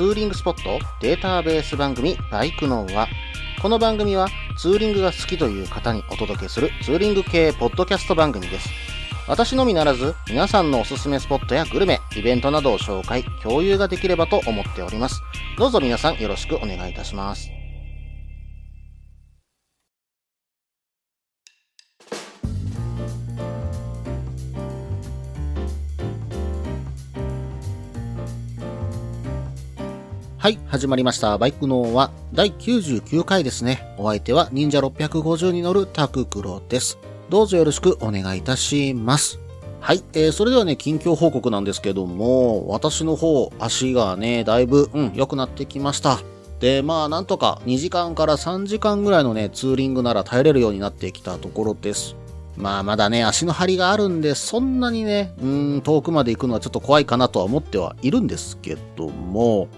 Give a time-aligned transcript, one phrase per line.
[0.00, 3.06] ツーリングスポットデータベース番組バイクノーは、
[3.60, 8.70] この番組はツーリングが好きという方にお届けするツーリング系ポッドキャスト番組です。
[9.28, 15.22] 私のみならず、皆さんのおすすめスポットやグルメ、イベントなどを紹介、共有ができればと思っております。
[15.58, 17.50] どうぞ皆さんよろしくお願いいたします。
[30.50, 31.38] はい、始まりました。
[31.38, 33.94] バイクのは第99回ですね。
[33.98, 36.98] お相手は忍者650に乗るタククロです。
[37.28, 39.38] どうぞよろしくお願いいたします。
[39.78, 46.18] はい、えー、それではね、近況報告なんですけども、私の方、足がね、だいぶ、うん、良くなってきました。
[46.58, 52.16] で、まあ、なんとか2時間から3時間ぐらいのね、ツーリングなら耐えれるようになってきたところです。
[52.56, 59.68] まあ、まだね、足の張りがあるんで、そんなにね、うん、遠くまで行くのはちょっと怖いかなとは思ってはいるんですけども、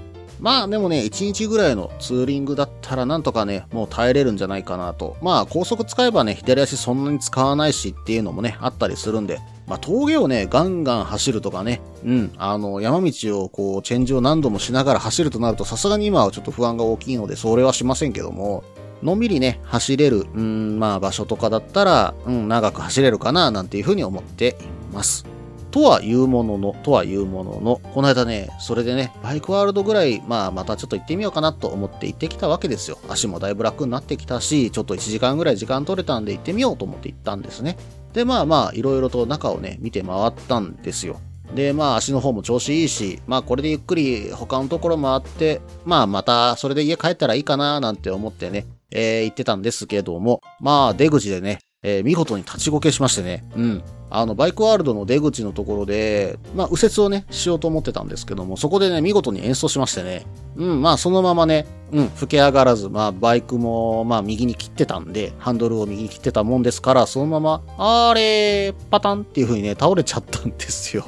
[0.41, 5.17] まあでもね、1日ぐらいのツーリングだったらなんとかね、もう耐えれるんじゃないかなと。
[5.23, 18.65] まあ高速使えばね、左足そんなに使わないしっていうのもね、あったりするんで、まあ峠をね、ガンガン走るとかね、うん、あの、山道をこう、チェンジを何度もしながら走るとなると、さすがに今はちょっと不安が大きいので、それはしませんけども、
[19.03, 24.57] のんびりね、走れる、うん、まあ場所とかだったら、うん、長く走れるかな、なんていうふうに思って
[24.91, 25.27] います。
[25.73, 32.99] とは言うものの、とは言うものの、この間ね、それでね、バイクワールドぐらい、まあまたちょっと行ってみようかなと思って行ってきたわけですよ。
[33.09, 37.79] 足もだいぶ楽になってきたし、ちょっと1時間ぐらい時間取れたんで行ってみようと思って行ったんですね。
[38.13, 41.19] で、まあまあ、いろいろと中をね、見て回ったんですよ。
[41.55, 53.83] で、まあ足の方も調子いいし、まあこれでゆっくり他のところ回って、まあまたそれで家帰ったらいいかななんて思ってね、えー、行ってたんですけども、まあ出口でね、えー見事に立ちこけしましてね、うん。
[54.15, 71.07] あの、バイクワールドの出口のところで、まあ、右折をね、しようと思ってたんですけども、そこでね、見事に演奏しましてね、うん、まあ、そのままね、うん、吹け上がらず、まあ、バイクも、まあ、右に切ってたんで、ハンドルを右に切ってたもんですから、そのまま、あれ、パタンっていう風にね、倒れちゃったんですよ。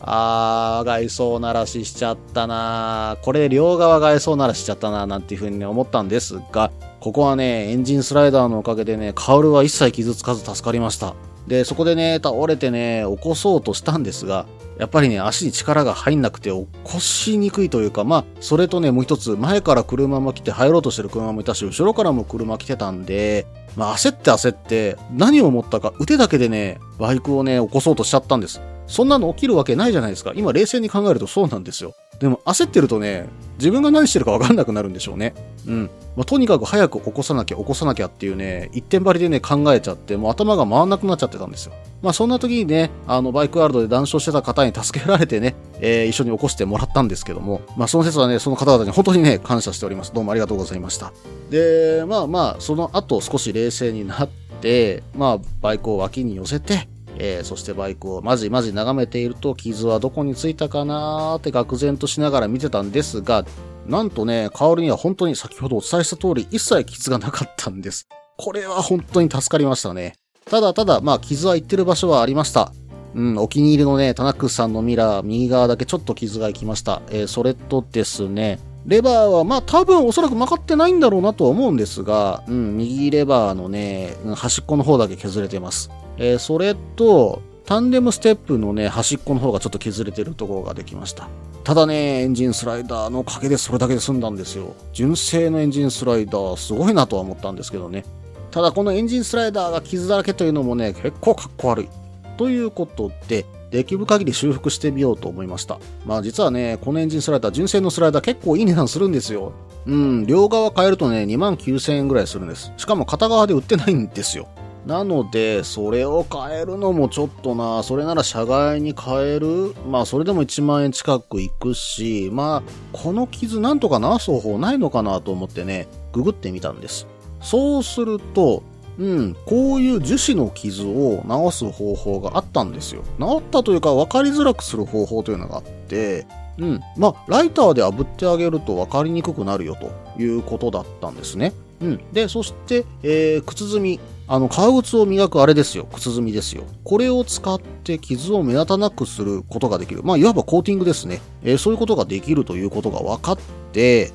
[0.00, 11.14] あー、外装鳴らししちゃったなこれ両側外装鳴らししちゃったななんていう風にね、思ったんですが、ここはね、エンジンスライダーのおかげでね、カウルは一切傷つかず助かりました。
[11.46, 14.46] で、そこでね、倒れてね、起こそうとしたんですが、
[14.78, 28.60] やっぱりね、足に力が入んなくて起こしにくいというか、まあ、それとね、もう一つ、前から車も来て入ろうとしてる車もいたし、後ろからも車来てたんで、まあ、焦って焦って、何を思ったか、腕だけでね、バイクをね、起こそうとしちゃったんです。
[28.86, 30.32] そんなの起きるわけないじゃないですか。
[30.34, 31.94] 今冷静に考えるとそうなんですよ。
[32.22, 33.28] でも焦ってるとね、
[33.58, 35.34] 自分が何してるか分かんなくなるんでしょうね。
[35.66, 35.90] うん。
[36.14, 41.72] まあ、とにかく早く起こさなきゃ起こさなきゃっていうね、一点張りでね、考えちゃって、もう頭が回んなくなっちゃってたんですよ。
[42.00, 50.12] まあそんな時にね、あの、バイクワールドで談笑してた方に助けられてね、えー一緒に起こしてもらったんですけども、まあその説はね、その方々に本当にね、感謝しております。
[50.12, 51.12] どうもありがとうございました。
[51.50, 54.28] で、まあまあ、その後少し冷静になっ
[54.60, 56.88] て、まあ、バイクを脇に寄せて、
[57.24, 63.44] えーそしてバイクをまじまじ眺めていると、傷はどこについたかなーって愕然としながら見てたんですが、
[63.86, 68.08] なんとね、カオルには本当に先ほどお伝えした通り、一切傷がなかったんです。
[68.36, 70.16] これは本当に助かりましたね。
[70.46, 72.72] ただただ、まあ、傷は行ってる場所はありました。
[73.14, 77.02] うん、お気に入りのね、タナックスさんのミラー、右側だけちょっと傷が行きました。
[77.10, 85.90] えーそれとですね、レバーは、まあ多分おそらく曲がってないんだろうなとは思うんですが、うん、右レバーのね、端っこの方だけ削れてます。
[86.18, 91.28] えーそれと、タンデムステップのね、端っこの方がちょっと削れてるところができました。
[91.64, 94.74] ただね、エンジンスライダーのおかげでそれだけで済んだんですよ。
[94.92, 98.04] 純正のエンジンスライダー、すごいなとは思ったんですけどね。
[98.50, 101.88] ただこのエンジンスライダーが傷だらけというのもね、結構かっこ悪い。
[102.36, 105.78] ということで、できる限り修復してみようと思いました。
[106.04, 109.52] まあ実はね、このエンジンスライダー、純正のスライダー結構いい値段するんですよ。
[109.86, 112.70] うん、両側変えるとね、2万9000円ぐらいするんです。
[112.76, 114.46] しかも片側で売ってないんですよ。
[114.86, 122.62] なので、それを変えるのもちょっとな、それなら車外に変えるまあ、それでも1万円近くいくし、まあ、
[122.92, 127.06] この傷なんとか治す方法ないのかなと思ってね、ググってみたんです。
[127.40, 128.62] そうすると、
[128.98, 133.02] うん、こういう樹脂の傷を治す方法があったんですよ。
[133.18, 136.26] 治ったというか分かりづらくする方法というのがあって、
[136.58, 141.52] うん、まあ、ライターで炙ってあげると分かりにくくなるよということだったんですね。
[141.80, 142.00] うん。
[142.12, 144.00] で、そして、えー、靴積み。
[144.28, 145.86] あの、革靴を磨くあれですよ。
[145.92, 146.64] 靴積みですよ。
[146.84, 150.02] これを使って傷を目立たなくすることができる。
[150.04, 151.20] まあ、いわばコーティングですね。
[151.42, 153.38] えーそういうことができるということが分かっ
[153.72, 154.12] て、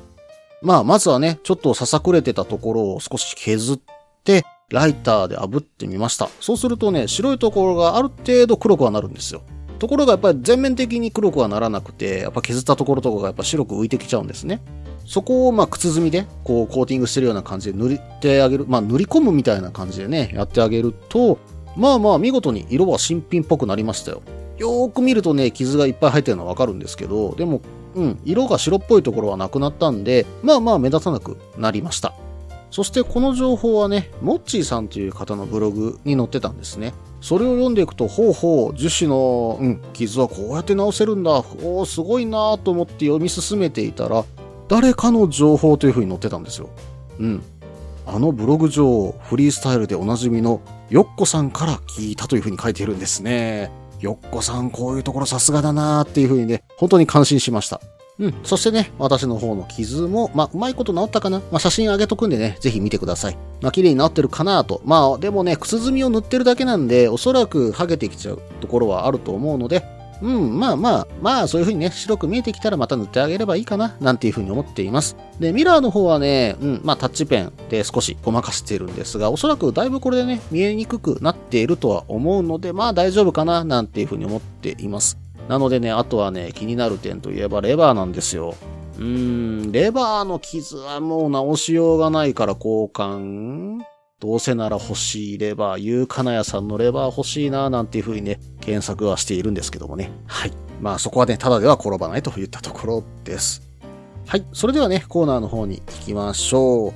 [0.62, 3.80] まあ、まずはね、ちょっとささくれてたところを少し削っ
[4.24, 6.28] て、ライターで炙ってみました。
[6.40, 9.42] そうするとね、白いところがある程度黒くはなるんですよ。
[9.78, 14.60] ところがやっぱり全面的に黒くはならなくて、やっぱ削ったところとかがやっぱ白く浮いてきちゃうんですね。
[15.06, 21.38] そこをまあ靴積みでこうコーティングしてるような感じで塗ってあげる、まあ塗り込むみたいな感じでね、やってあげると、
[21.76, 24.20] まあまあ見事に色は新品っぽくなりましたよ。
[24.58, 27.62] よーく見るとね、傷がいっぱい入ってるのはわかるんですけど、でも、
[27.94, 32.12] うん、色が白っぽいところはなくなったんで、まあまあ目立たなくなりました。
[32.70, 36.92] そしてこの情報はね、モッチーさんという方のブログに載ってたんですね。
[37.20, 41.42] それを読んでいくと、ほうほう、樹脂の、うん、傷はこうやって直せるんだ。
[41.62, 44.24] おお、すごいなと思って読み進めていたら、
[44.68, 46.68] 誰かの情報という風に載ってたんですよ。
[47.18, 47.42] うん。
[48.06, 50.60] あのブログ上、フリースタイルでおなじみの
[50.90, 53.70] ヨッコさんから聞いたという風に書いているんですね。
[54.00, 57.80] ヨッコさん、こういうところさすがだなーっていう風にね、本当に感心しました。
[58.18, 58.34] うん。
[58.42, 63.38] そしてね、私の方の傷も、まあ、うまいこと治ったかなまあ、写真上げとくんでね、ぜひ見てください。
[63.60, 64.80] まあ、綺麗に治ってるかなと。
[64.84, 69.84] まあ、でもね、靴積みを塗ってるだけなんで、おそらく剥げてきちゃうところはあると思うので、
[70.20, 75.16] うん、まあまあ、まあそういう風にね、白く見えてきたらまた塗ってあげればいいかな、なんていう風に思っています。
[75.38, 85.18] で、ミラーの方はね、うん、まあタッチペンで少しごまかしているんですが、おそらくだいぶこれでね、見えにくくなっているとは思うので、まあ大丈夫かな、なんていう風に思っています。
[85.48, 88.54] なのでね、あとはね、気になる点といえばレバーなんですよ。
[88.98, 93.80] うーん、レバーの傷はもう直しようがないから交換
[94.20, 100.10] どうせなら欲しいレバー、ゆうかなやさんのレバー欲しいななんていう風にね、検索はしているんですけどもね。
[100.26, 100.52] はい。
[100.80, 103.62] まあそこはね、ただでは転ばないといったところです。
[104.26, 104.44] はい。
[104.52, 106.92] それではね、コーナーの方に行きましょう。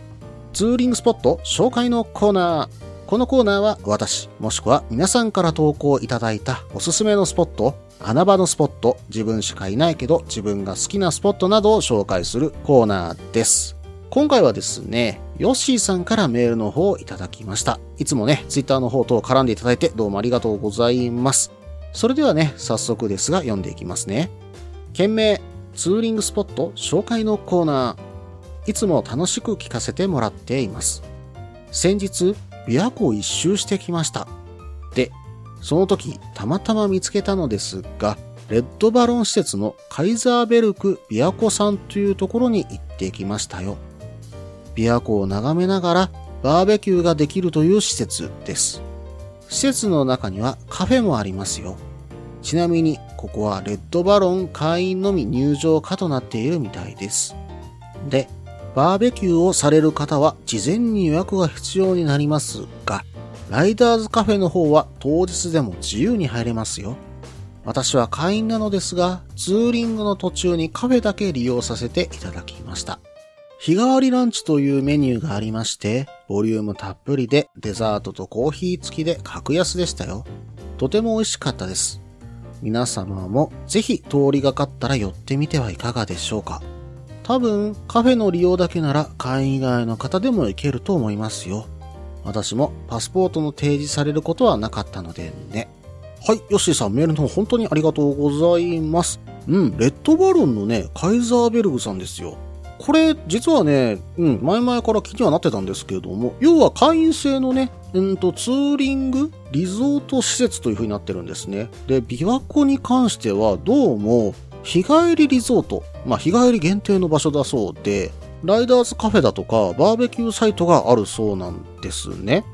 [0.52, 2.92] ツーリングスポット紹介のコーナー。
[3.06, 13.76] このコーナーは私、もしくは皆さんから投稿いただいたおすすめのスポット、穴場のスポット、自分しかいないけど自分が好きなスポットなどを紹介するコーナーです。
[14.10, 17.80] 今回はですね、ヨッシーさんからメールの方をいただきました。
[17.98, 21.50] いつもね、ツイッターの方と絡んでいただいてどうもありがとうございます。
[21.92, 24.30] それではね、早速ですが読んでいきますね。
[24.92, 25.40] 件名、
[25.74, 28.70] ツーリングスポット紹介のコーナー。
[28.70, 31.02] いつも楽しく聞かせてもらっています。
[31.70, 34.28] 先日、琵琶湖を一周してきました。
[35.62, 38.18] その時、たまたま見つけたのですが、
[38.48, 43.78] レッドバロン施設のカイザーベルク琵琶湖さんというところに行ってきましたよ。
[44.74, 46.10] 琵琶湖を眺めながら
[46.42, 48.82] バーベキューができるという施設です。
[49.48, 51.76] 施設の中にはカフェもありますよ。
[52.42, 57.36] ちなみに、ここはレッドバロン会員のみ入場可となっているみたいです。
[58.10, 58.28] で、
[58.74, 63.04] バーベキューをされる方は事前に予約が必要になりますが、
[63.52, 66.96] ライダーズカフェの方は当日でも自由に入れますよ。
[67.66, 72.98] 私は会員なのですが、ツーリングの途中にカフェだけ利用させていただきました。
[73.60, 80.24] 日替わりランチというメニューがありまして、ボリュームたっぷりでデザートとコーヒー付きで格安でしたよ。
[80.78, 82.00] とても美味しかったです。
[82.62, 86.62] 皆様もぜひ通りがかったら寄ってみてはいかがでしょうか。
[87.22, 91.66] 多分カフェの利用だけなら会員以外の方でも行けると思いますよ。
[92.24, 95.68] 私もパスポートの提示されることはなかったのでね。
[96.26, 99.20] はい、ヨッシーさんメールの方本当にありがとうございます。
[99.48, 102.36] うん、レッドバロンのね、カイザーベルグさんですよ。
[102.78, 111.70] これ、実はね、うん、前々から気にはなってたんですけれども、要は会員制のね、うんと、ツーリングリゾート施設という風になってるんですね。
[111.86, 118.10] で、琵琶湖に関しては、どうも、日帰りリゾート、まあ、日帰り限定の場所だそうで、
[118.44, 122.44] ライダーズカフェだとか、バーベキューサイトがあるそうなんですね。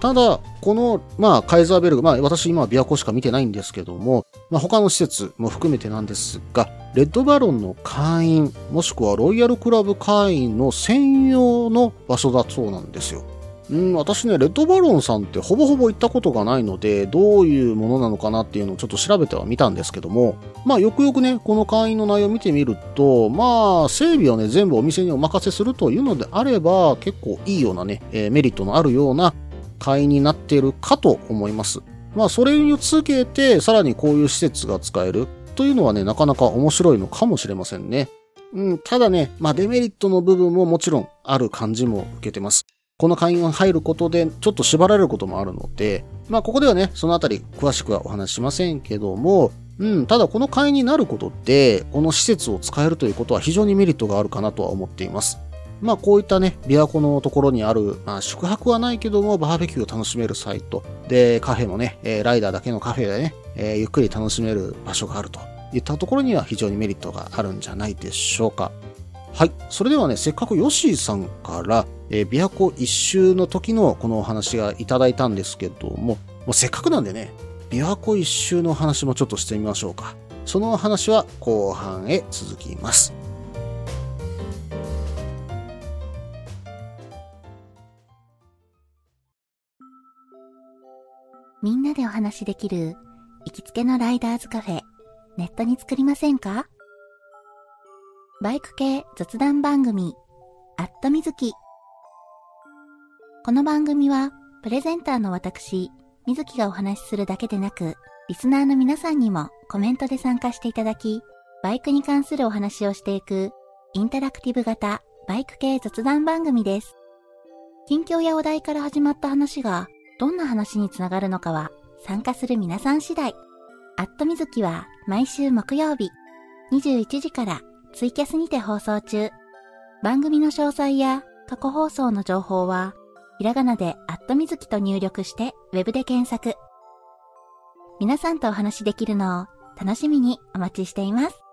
[0.00, 13.24] ただ、この、まあ、カイザーベルグ、まあ、私今は琵琶湖しか見てないんですけども、まあ、他の施設も含めてなんですが、レッドバロンの会員、もしくはロイヤルクラブ会員の専用の場所だそうなんですよ。
[13.68, 29.34] うん、私ね、レッドバロンさんってほぼほぼ行ったことがないので、どういうものなのかなっていうのをちょっと調べてはみたんですけども、まあよくよくね、この会員の内容を見てみると、まあ整備をね、全部お店にお任せするというのであれば、結構いいようなね、えー、メリットのあるような
[29.80, 31.80] 会員になっているかと思います。
[32.14, 38.08] まあ、それにつけて、さらにこういう施設が使えるというのはね、なかなか面白いのかもしれませんね。
[38.54, 42.64] うん、ただね、まあ、デメリットの部分ももちろんある感じも受けてます。
[42.98, 55.36] この会員が入ることで、ちょっと縛られることもあるので、まあ、ここではね、そのあたり詳しくはお話しませんけども、うん、ただこの会員になることで、この施設を使えるということは非常にメリットがあるかなとは思っています。
[55.82, 60.82] まあこういったね、琵琶湖のところにある、まあ宿泊はないけどもバーベキューを楽しめるサイト。
[61.06, 65.40] で、カフェもね、えー、ライダーだけのカフェでね、えー、ゆっくり楽しめる場所があると
[65.74, 68.72] いったところには非常にメリットがあるんじゃないでしょうか。
[69.36, 69.52] はい。
[69.68, 77.30] それではね、せっかくヨッシーさんから、えー、琵琶湖一周の時のこのお話がいただいたんですけども、もうせっかくなんでね、
[77.68, 80.16] 琵琶湖一周の話もちょっとしてみましょうか。
[80.46, 83.12] その話は後半へ続きます。
[91.62, 92.94] みんなでお話しできる
[93.44, 94.80] 行きつけのライダーズカフェ、
[95.36, 96.68] ネットに作りませんか？
[98.42, 100.14] バイク系雑談番組、
[100.76, 101.54] アットみずき。
[103.46, 104.30] この番組は、
[104.62, 105.90] プレゼンターの私、
[106.26, 107.94] みずきがお話しするだけでなく、
[108.28, 111.22] リスナーの皆さんにもコメントで参加していただき、
[111.62, 113.52] バイクに関するお話をしていく、
[113.94, 116.94] インタラクティブ型バイク系雑談番組です。
[117.88, 119.88] 近況やお題から始まった話が、
[120.20, 121.70] どんな話につながるのかは、
[122.04, 123.34] 参加する皆さん次第。
[123.96, 126.10] アットみずきは毎週木曜日、
[126.70, 127.62] 21時から
[127.96, 129.30] ツイキャスにて放送中。
[130.02, 132.92] 番組の詳細や過去放送の情報は、
[133.38, 136.58] ひらがなでアットみずきと入力してウェブで検索。
[137.98, 139.46] 皆さんとお話しできるのを
[139.82, 141.45] 楽しみにお待ちしています。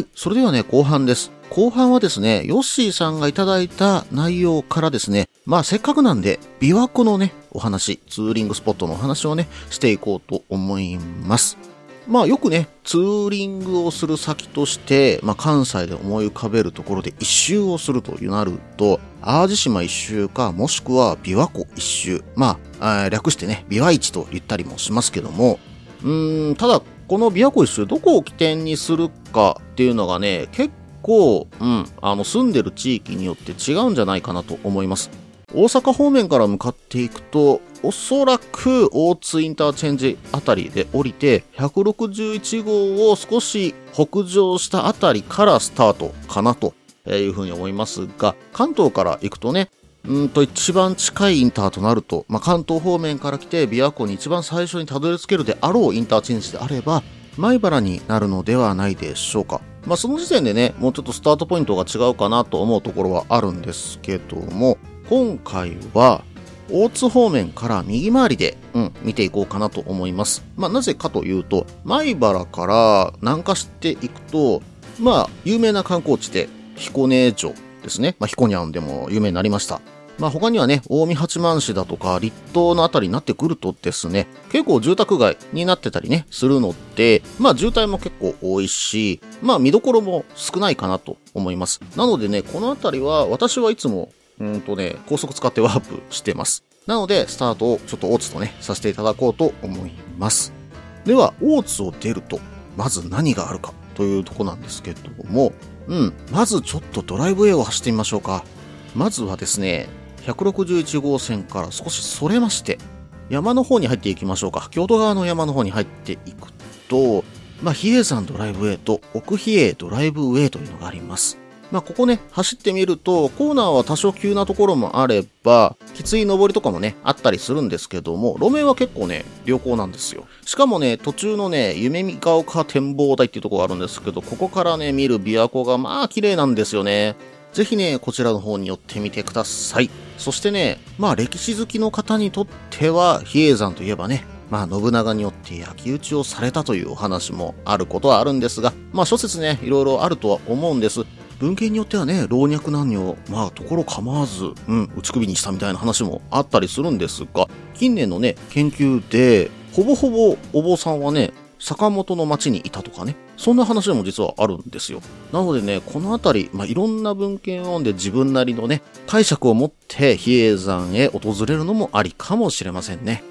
[0.00, 0.06] はい。
[0.14, 1.30] それではね、後半です。
[1.50, 11.58] 後半はですね、ヨッシーさんがいただいた内容からですね、まあせっかくなんで、琵琶湖のね、お話、ツーリングスポットのお話をね、していこうと思います。
[12.08, 22.24] まあよくね、ツーリングをする先として、まあ関西で思い浮かべるところで一周をするというなると、淡路島一周か、もしくは琵琶湖一周。
[22.36, 25.58] まあ、略してね、琵琶市と言ったりもしますけども、
[26.02, 26.80] うーん、ただ
[27.10, 30.70] この琵琶湖一周どこを起点にするかっていうのがね、結
[31.02, 35.10] 構、うん、あの、住んでる地域によって違うんじゃないかなと思います。
[35.52, 46.74] 大阪方面から向かっていくと、おそらく大津インターチェンジあたりで降りて、161号を少し北上したあたりからスタートかなと
[47.08, 49.68] いうふうに思いますが、関東から行くとね、
[50.04, 57.02] うんと一番近いインターとなると、まあ、関東方面から来て琵琶湖に一番最初にたどり着けるであろうインターチェンジであれば、
[57.36, 59.60] 米原になるのではないでしょうか。
[59.86, 64.78] まあ、その時点でね、もうちょっとスタートポイントが違うかなと思うところはあるんですけども、
[65.08, 66.22] 今回は、
[66.72, 70.44] 大津方面から右回りで、うん、見ていこうかなと思います。
[70.56, 74.62] まあ、なぜかというと、米原から南下していくと、
[75.00, 78.16] まあ、有名な観光地で、彦根城ですね。
[78.18, 79.80] まあ、ヒコニャンでも有名になりました。
[80.18, 91.80] まあ、他にはね、近江八幡市だとか、立東のあたりになってくるとですね、結構住宅街になってたりね、するので、まあ、渋滞も結構多いし、まあ、見どころも少ないかなと思います。
[91.96, 96.64] なのでね、このあたりは、私はいつも、うんとね、高速使ってワープしてます。
[96.86, 100.52] なので、スタートをちょっと大津とね、させていただこうと思います。
[101.06, 102.40] では、大津を出ると、
[102.76, 105.52] まず何があるかというとこなんですけども、
[105.90, 106.12] うん。
[106.30, 108.44] まずちょっとドライブウェイを走ってみましょうか。
[108.94, 109.88] まずはですね、
[110.22, 112.78] 161号線から少しそれまして、
[113.28, 114.68] 山の方に入っていきましょうか。
[114.70, 116.52] 京都側の山の方に入っていく
[116.88, 117.24] と、
[117.62, 121.38] まあ、比叡山ドライブウェイと奥比叡ドライブウェイというのがあります。
[121.70, 130.26] まあ、ここね、走ってみると、コーナーは多少急なところもあれば、きつい登りとかもね、あったりするんですけども、路面は結構ね、良好なんですよ。
[130.44, 137.14] しかもね、途中のね、夢見ヶ丘展望台っていうところがあるんですけど、ここからね、見る琵琶湖がまあ綺麗なんですよね。
[137.52, 139.90] ぜひね、こちらの方に寄ってみてください。
[140.18, 151.06] そしてね、まあ歴史好きの方にとっては、比叡山といえばね、まあ、信長によって焼き討ちをされたというお話もあることはあるんですが、まあ、諸説ね、いろいろあるとは思うんです。
[151.40, 165.00] 文献によってはね、老若男女、まあ、ところ構わず、うん、打ち首にしたみたいな話もあったりするんですが、近年のね、研究で、ほぼほぼお坊さんはね、坂本の町にいたとかね、そんな話も実はあるんですよ。
[165.32, 173.22] なのでね、このあたり、まあ、いろんな文献を読んで自分なりのね、解釈を持って比叡山へ訪れるのもありかもしれませんね。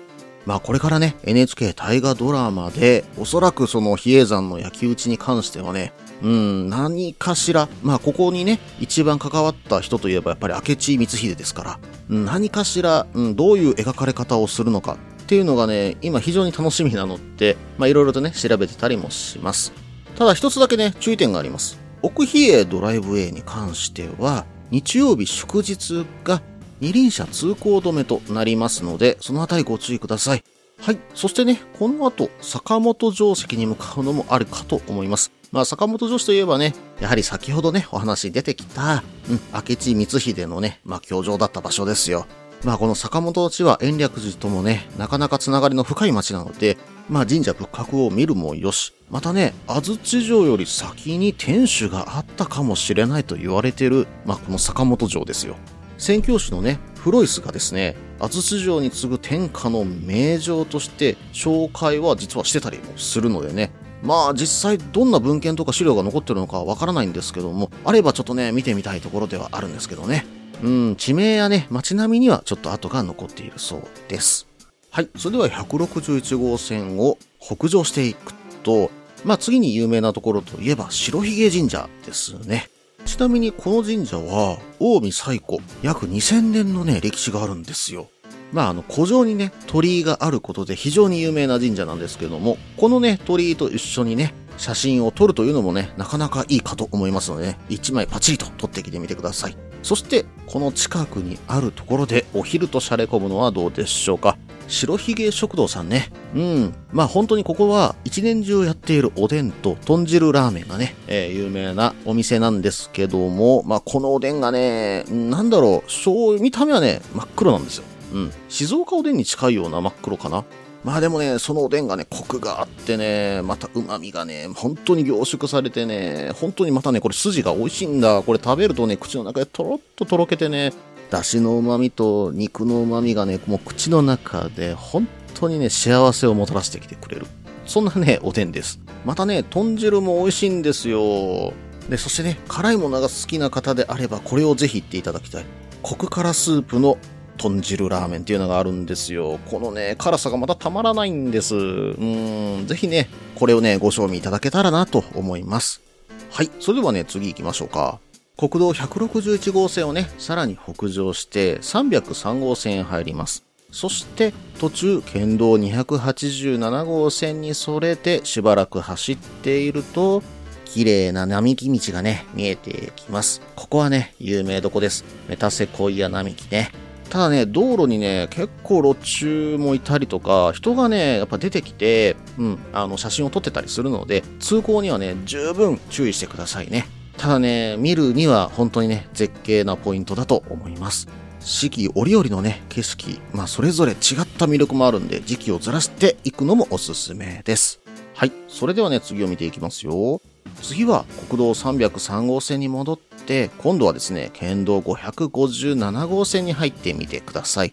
[0.47, 19.71] まあこれからね、NHK 大河ドラマで、おそらくその比叡山の焼き討ちに関してはね、うん、何かしら、まあここにね、一番関わった人といえばやっぱり明智光秀ですから、何かしら、うん、どういう描かれ方をするのかっていうのがね、今非常に楽しみなので、まあいろいろとね、調べてたりもします。
[20.17, 21.79] ただ一つだけね、注意点があります。
[22.01, 26.41] 奥比叡ドライブウェイに関しては、日曜日祝日が
[26.79, 30.43] 二輪車通行止めとなりますので、そのあたりご注意ください。
[30.79, 30.99] はい。
[31.13, 35.31] そしてね、この後、坂本城跡に向かうのもあるかと思います。
[35.51, 42.27] まあ、坂本城址といえばね、やはり先ほどね、お話出てきた、うん、明智光秀のね、まあ、居城だった場所ですよ。
[42.63, 46.77] まあ、この坂本の地は延暦寺ともね、なかなかつながりの深い町なので、
[47.09, 55.55] まあ神社仏閣を見るもよし、またね、安土城より先に天守があったかもしれないと言われている、まあこの坂本城ですよ。
[55.97, 63.71] 宣教師のね、フロイスがですね、安土城に次ぐ天下の名城として紹介は実はしてたりもするのでね、
[64.03, 70.25] まあ実際どんな文献とか資料が残ってるのかわからないんですけども、あればちょっとね、見てみたいところではあるんですけどね。
[70.61, 74.47] うん、地名やね、街並みにはちょっと跡が残っているそうです。
[74.91, 78.91] はい、それでは161号線を北上していくと、
[79.23, 82.69] まあ次に有名なところといえば白髭神社ですね。
[83.05, 88.09] ちなみにこの神社は、近江最古、約2000年のね、歴史があるんですよ。
[88.51, 99.57] まあ、あの、古城にね、鳥居があることで非常に有名な神社なんですけども、このね、鳥居と一緒にね、写真を撮るというのもね、なかなかいいかと思いますのでね、一枚パチリと撮ってきてみてください。
[99.83, 104.37] そして、この近くにあるところでお昼とシャレ込むのはどうでしょうか。
[104.67, 106.11] 白ひげ食堂さんね。
[106.35, 106.75] うん。
[106.91, 117.83] まあ本当にここは一年中やっているおでんと豚汁ラーメンがね、えー、有名なお店なんですけども、まあこのおでんがね、なんだろう、醤油、見た目はね、真っ黒なんですよ。
[118.13, 118.31] うん。
[118.47, 120.43] 静岡おでんに近いような真っ黒かな。
[120.83, 128.21] まあでもね、そのおでんがね、コクがあってね、また旨味がね、本当に凝縮されてね、本当にまたね、これ筋が美味しいんだ。
[128.23, 130.71] これ食べるとね、口の中でとろっととろけてね、
[131.09, 137.25] だしの旨味と肉の旨味がね、もう口の中で本当にね、幸せをもたらしてきてくれる。
[137.65, 138.79] そんなね、おでんです。
[139.05, 141.53] またね、豚汁も美味しいんですよ。
[141.89, 145.45] で、そしてね、辛いものが好きな方であれば、これをぜひ言っていただきたい。
[145.81, 146.97] コク辛スープの
[147.39, 149.39] 豚汁ラーメンっていうのがあるんですよ。
[149.49, 151.55] このね、辛さがまたたまらないんです。
[151.55, 155.81] うん、ぜひね、これをね、ご賞味いただけたらなと思います。
[156.29, 157.99] はい、それではね、次行きましょうか。
[158.37, 163.43] 国道161号線をね、さらに北上して303号線へ入ります。
[163.71, 170.23] そして途中県道287号線にそれてしばらく走っていると
[170.65, 173.41] 綺麗な並木道がね、見えてきます。
[173.55, 175.03] ここはね、有名どこです。
[175.27, 176.71] メタセコイア並木ね。
[177.09, 186.87] ただね、道路にね、結構路中もいたりとか、人がね、やっぱ出てきて、うん、あの、写真を撮ってたりするので、通行にはね、十分注意してくださいね。
[187.17, 191.07] ただね、見るには本当にね、絶景なポイントだと思います。
[191.39, 193.97] 四季折々のね、景色、まあそれぞれ違っ
[194.37, 197.81] た魅力もあるんで、時期をずらしていくのもおすすめです。
[198.13, 198.31] はい。
[198.47, 200.21] それではね、次を見ていきますよ。
[200.61, 207.71] 次は国道303号線に戻って、今度はですね、県道557号線に入ってみてください。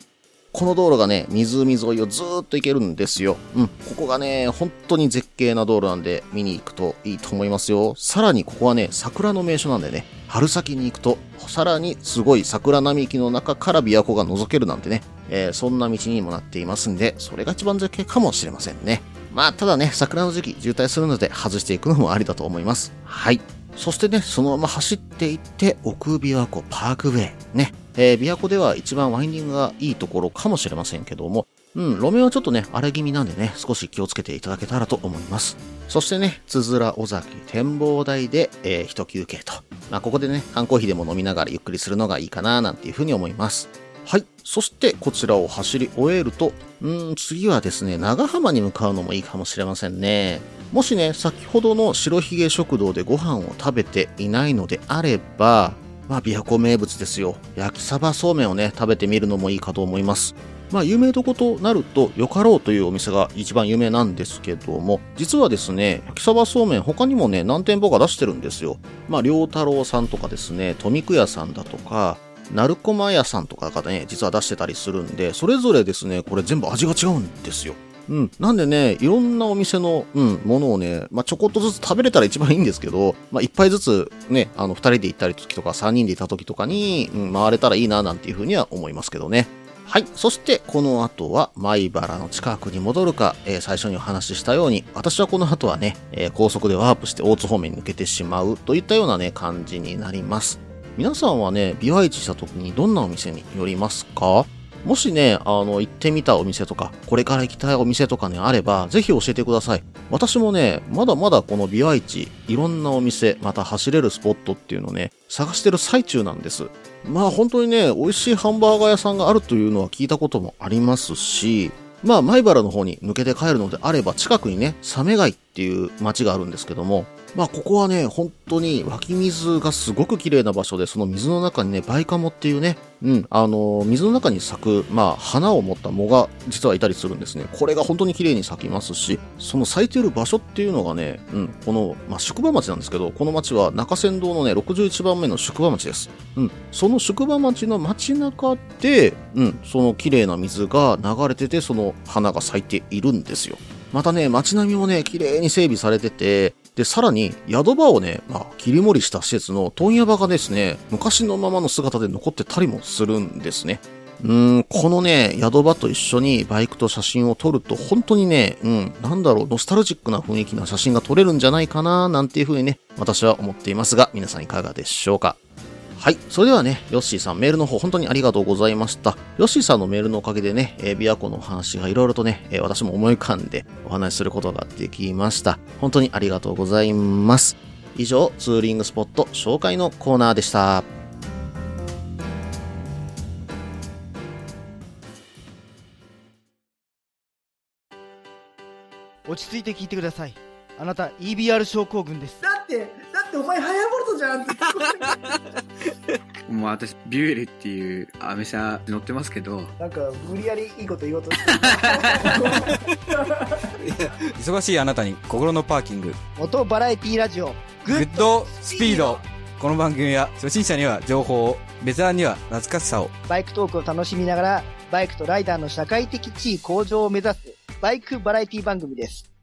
[0.52, 3.36] この道路がね、湖沿いをずーっと行けるんですよ。
[3.54, 3.68] うん。
[3.68, 7.94] ここがね、本当に絶景な道路なんで、見に行くといいと思いますよ。
[7.98, 19.02] さらにここはね、桜の名所なんでね、春先に行くと、さらにすごい桜並木の中から琵琶湖が覗けるなんてね、えー、そんな道にもなっていますんで、それが一番絶景かもしれませんね。
[19.36, 22.94] まあ、ただね、桜の時期渋滞するので外していくのもありだと思います。
[23.04, 23.40] はい。
[23.76, 27.34] そしてね、そのまま走っていって、奥琵琶湖パークウェイ。
[27.52, 27.74] ね。
[27.98, 35.58] えー、琵琶湖では一番ワインディングがいいところかもしれませんけども、うん、路面はちょっとね、荒れ気味なんでね、少し気をつけていただけたらと思います。
[35.88, 39.52] そしてね、つづら尾崎展望台で、えー、一休憩と。
[39.90, 43.68] まあ、ここでね、缶コーヒーでも飲みながらゆっくりするのがいいかな、なんていうふうに思います。
[44.06, 44.24] はい。
[44.44, 50.40] そしてこちらを走り終えると、うん、次はですね、長浜に向かうのもいいかもしれませんね。
[50.72, 55.74] もしね、先ほどの白ひげ食堂でご飯を食べていないのであれば、
[56.08, 57.34] まあ、琵琶湖名物ですよ。
[57.56, 60.36] 焼きサバそうめんをね、食べてみるのもいいかと思います。
[60.70, 68.76] まあ、有名どことなると、よかろうというお店が一番有名なんですけども、実はですね、焼きサバそうめん他にもね、何店舗か出してるんですよ。
[69.08, 72.18] まあ、良太郎さんとかですね、富久屋さんだとか、
[72.52, 77.74] 鳴駒屋さんとかがね、実は出してたりするんで、それぞれですね、これ全部味が違うんですよ。
[78.08, 78.30] うん。
[78.38, 89.46] なんでね、いろんなお店の、うん、ものをね、まあ、ちょこっとずつ食べれたら一番いいんですけど、まあ、一杯ずつね、あの、二人で行ったり時とか、三人で行った時とかに、うん、回れたらいいな、なんていうふうには思いますけどね。
[89.86, 90.04] はい。
[90.14, 100.65] そして、この後は、米原の近くに戻るか、えー、最初にお話ししたように、私はこの後はね、えー、高速でワープして大津方面に抜けてしまうといったようなね、感じになります。
[100.96, 104.46] 皆さんはね、ビワイチした時にどんなお店に寄りますか？
[104.86, 109.82] もしね、あの、行ってみたお店とか、これから行きたいお店とかね、あれば、ぜひ教えてください。
[110.10, 116.70] 私もね、まだまだこのビワイチ、いろんなお店、また走れるスポットっていうのね、探してる最中なんです。
[117.04, 121.72] まあ本当にね、美味しいハンバーガー屋さんがあるというのは聞いたこともありますし、
[122.04, 127.04] まあ、米原の方に抜けて帰るのであれば、近くにね、サメ街っていう街があるんですけども、
[127.36, 137.44] まあ、ここはね、本当に湧き水がすごく綺麗な場所で、その水の中にね、バイカモっていうね、うん、あの、水の中に咲く、まあ、花を持った藻が実はいたりするんですね。
[137.52, 146.08] これが本当に綺麗に咲きますし、その咲いている場所っていうのがね、うん、この、まあ、宿場町なんですけど、この町は中山道のね、61番目の宿場町です。
[146.36, 153.58] うん、その宿場町の街中で、うん、その綺麗な水が流れてて、その花が咲いているんですよ。
[153.92, 163.80] またね、街並みもね、綺麗に整備されてて、で、さらに、宿場をね、まあ、切り盛りした施設の問屋場がですね、昔のままの姿で残ってたりもするんですね。
[164.22, 175.36] うん、このね、宿場と一緒にバイクと写真を撮ると、本当にね、うん、なんだろう、ノスタルジックな雰囲気な写真が撮れるんじゃないかな、なんていうふうにね、私は思っていますが、皆さんいかがでしょうか。
[176.06, 176.18] はい。
[176.30, 179.18] それではね、ヨッシーさん、メールの方、本当にありがとうございました。
[179.38, 185.58] ヨッシーさんのメールのおかげでね、えー、琵琶湖の話がいろいろとね、えー、私も思い浮かんでお話しすることができました。
[185.80, 187.56] 本当にありがとうございます。
[187.96, 190.84] 以上、ツーリングスポット紹介のコーナーでした。
[199.26, 200.45] 落ち着いて聞いてください。
[200.78, 202.40] あなた EBR 症候群です。
[202.42, 202.90] だって、
[203.26, 204.42] ってお前ハヤボルトじゃん。
[204.42, 204.54] って
[206.52, 209.62] もう私ビュエルっていうアメ車乗ってますけど。
[209.78, 211.52] なんか無理やりいいこと言おうとして
[214.38, 216.14] 忙しいあなたに心のパーキング。
[216.38, 217.52] モトバラエティラジオ。
[217.84, 219.18] グッドスピード。
[219.60, 223.10] この番組は初心者には情報をベテランには懐かしさを。
[223.28, 229.35] バイクトークを楽しみながらバイクとライダーの社会的地位向上を目指すバイクバラエティ番組です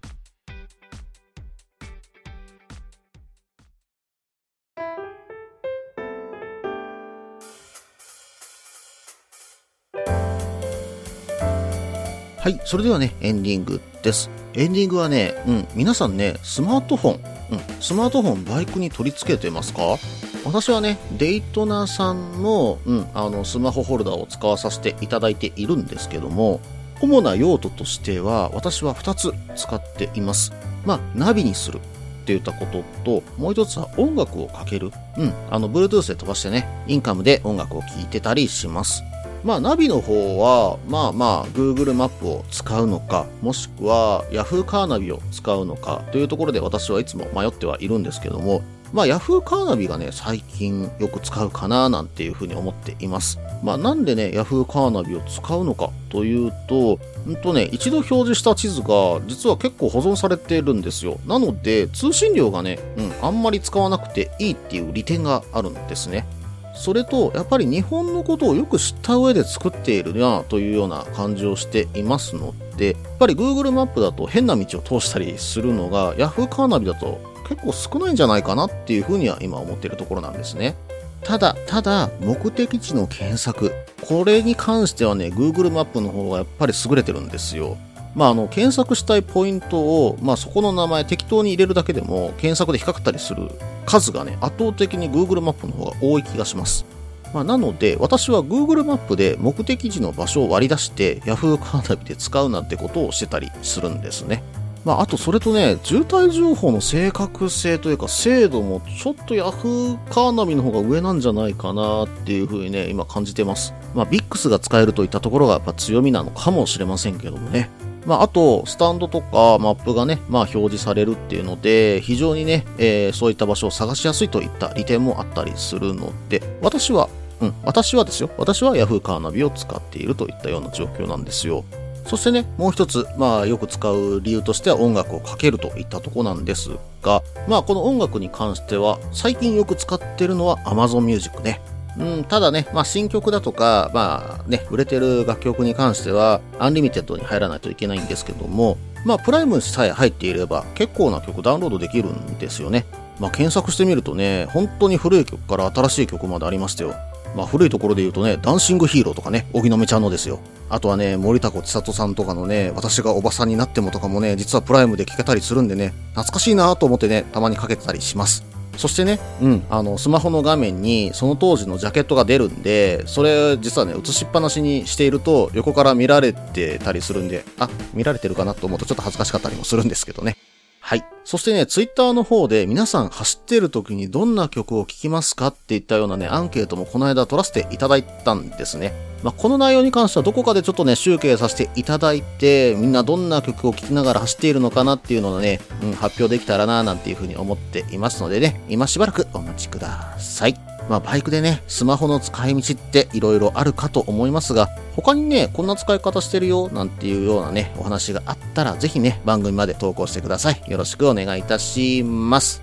[12.44, 14.30] はい、それではね、エンディングです。
[14.54, 17.14] エンディングはね、うん、皆さんね、スマートフォン、
[17.52, 19.98] うん、スマートフォンバイクに取り付けてますか？
[20.44, 26.60] 私はね、デイトナさんの、うん、あの、スマホホルダーを使わさせていただいているんですけども、
[27.00, 30.52] 主な用途としては、私は2つ使っています。
[30.86, 31.80] まあ、ナビにするっ
[32.26, 34.92] て言ったことと、もう一つは音楽をかける。
[35.18, 39.02] うん、あの、Bluetooth で飛ばしてね、インカムで音楽を聴いてたりします。
[39.44, 48.62] まあ、ナビの方は、まあまあ、Google マップを使うのか、もしくは Yahoo カーナビを使うのかというところで私はいつも迷ってはいるんですけども、
[48.94, 53.40] まあ、Yahoo カーナビがね、最近よく使うかななんていうふうに思っています。
[53.64, 61.20] まあ、なんでね、Yahoo カーナビを使うのかというと、んとね、一度表示した地図が実は結構保存されてるんですよ。
[61.26, 66.26] なので、通信量がね、うん、あんまり使わなくていいっていう利点があるんですね。
[66.74, 80.76] それと、やっぱり日本のことをよく知った上で作っているなというような感じをしていますので、やっぱり Google マップだと変な道を通したりするのが Yahoo カーナビだと結構少ないんじゃないかなっていうふうには今思っているところなんですね。
[81.24, 83.72] ただ、ただ、目的地の検索。
[84.06, 87.78] これに関してはね、Google マップの方がやっぱり優れてるんですよ。
[88.16, 93.50] まあ、あの、検索したいポイントを、まあ、そこの名前適当に入れるだけでも、検索で引っかかったりする
[93.86, 96.86] 数がね、圧倒的に Google マップの方が多い気がします。
[97.34, 104.44] まあ、なので、私は Google マップで目的地の場所を割り出して Yahoo カーナビで使うなんてことをしてたりするんですね。
[104.86, 113.74] まあ、あとそれとね、渋滞情報の正確性というか精度もちょっと Yahoo カーナビの方が上なんじゃないかなっていうふうにね、今感じてます。
[113.96, 117.70] まあ、VIX が使えるといったところがやっぱ強みなのかもしれませんけどもね。
[118.06, 127.10] まあ、あと、スタンドとかマップがね、まあ、表示されるっていうので、非常にね、えー、そういった場所を探しやすいといった利点もあったりするので、私は、
[127.42, 128.30] うん、私はですよ。
[128.38, 131.64] 私は Yahoo カーナビを使っているといったような状況なんですよ。
[132.06, 141.62] そしてね、もう一つ、まあ、よく使う理由としては音楽をかけるといったとこなんですが、まあ、この音楽に関しては、最近よく使ってるのは Amazon Music ね。
[141.98, 152.86] うん、ただね、まあ、新曲だとか、まあね、売れてる楽曲に関しては、 Unlimited に入らないといけないんですけども、まあ、プライムさえ入っていれば、結構な曲ダウンロードできるんですよね。
[153.20, 156.96] まあ、検索してみるとね、本当に古い曲から新しい曲までありましたよ。
[157.36, 160.40] まあ、古いところで言うとね、ダンシングヒーローとかね、荻野目ちゃんのですよ。
[160.70, 168.44] あとはね、森田子千里さんとかのね、私がおばさんになってもとかもね、実はプライムで聴けたりするんでね、懐かしいなと思ってね、たまにかけてたりします。
[168.78, 180.38] そしてね、うん、あの、スマホの画面にその当時のジャケットが出るんで、それ実はね、映しっぱなしにしていると横から見られてたりするんで、あ、見られてるかなと思うとちょっと恥ずかしかったりもするんですけどね。
[180.86, 181.06] はい。
[181.24, 188.92] そしてね、ツイッターの方で皆さん走っている時にどんな曲を聴きますかっていったようなね、アンケートもこの間取らせていただいたんですね。
[189.24, 200.73] まあ、この内容に関してはどこかでちょっとね、集計させていただいて、みんなどんな曲を聴きながら走っているのかなっていうのをね、うん、発表できたらななんていうふうに思っていますのでね、今しばらくお待ちください。
[200.90, 210.62] まあ、バイクでね、スマホの使い道って色々あるかと思いますが、他にね、こんな使い方してるよ、なんていうようなね、お話があったら、ぜひね、番組まで投稿してください。
[210.68, 212.62] よろしくお願いいたします。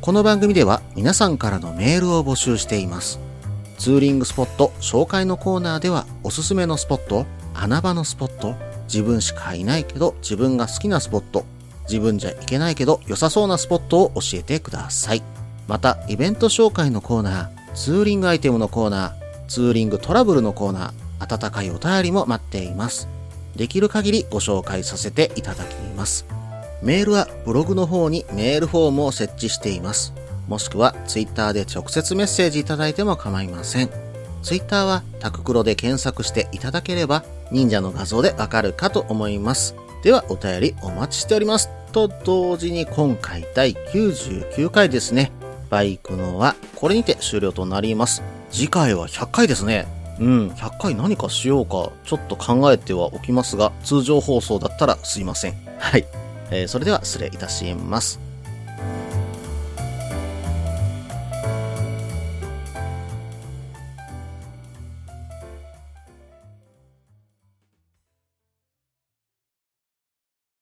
[0.00, 3.20] この番組では、皆さんからのメールを募集しています。
[3.78, 8.54] ツーリングスポット紹介のコーナーでは、おすすめのスポット、穴場のスポット、
[8.92, 11.46] 自分しかいないけど自分が好きなスポット、
[11.88, 15.41] 自分じゃいけないけど良さそうなスポットを教えてください。
[15.72, 23.08] また、イベント紹介のコーナー、ツーリングアイテムのコーナー、ツーリングトラブルのコーナー、温かいお便りも待っています。
[23.56, 26.26] できる限りご紹介させていただきます。
[26.82, 30.12] メールはブログの方にメールフォームを設置しています。
[30.46, 33.88] もしくはツイッターで直接メッセージいただいても構いません。
[34.42, 39.74] ツイッターはタククロで検索していただければ忍者の画像でわかるかと思います。
[40.02, 41.70] ではお便りお待ちしております。
[41.92, 45.32] と同時に今回第99回ですね。
[45.72, 48.22] バイクのはこれにて終了となります。
[48.50, 49.86] 次回は100回ですね。
[50.20, 55.54] うん、100回何かしようか、ちょっと考えてはおきますが、通常放送だったらすいません。
[55.78, 56.04] はい。
[56.50, 58.20] えーそれでは失礼いたします。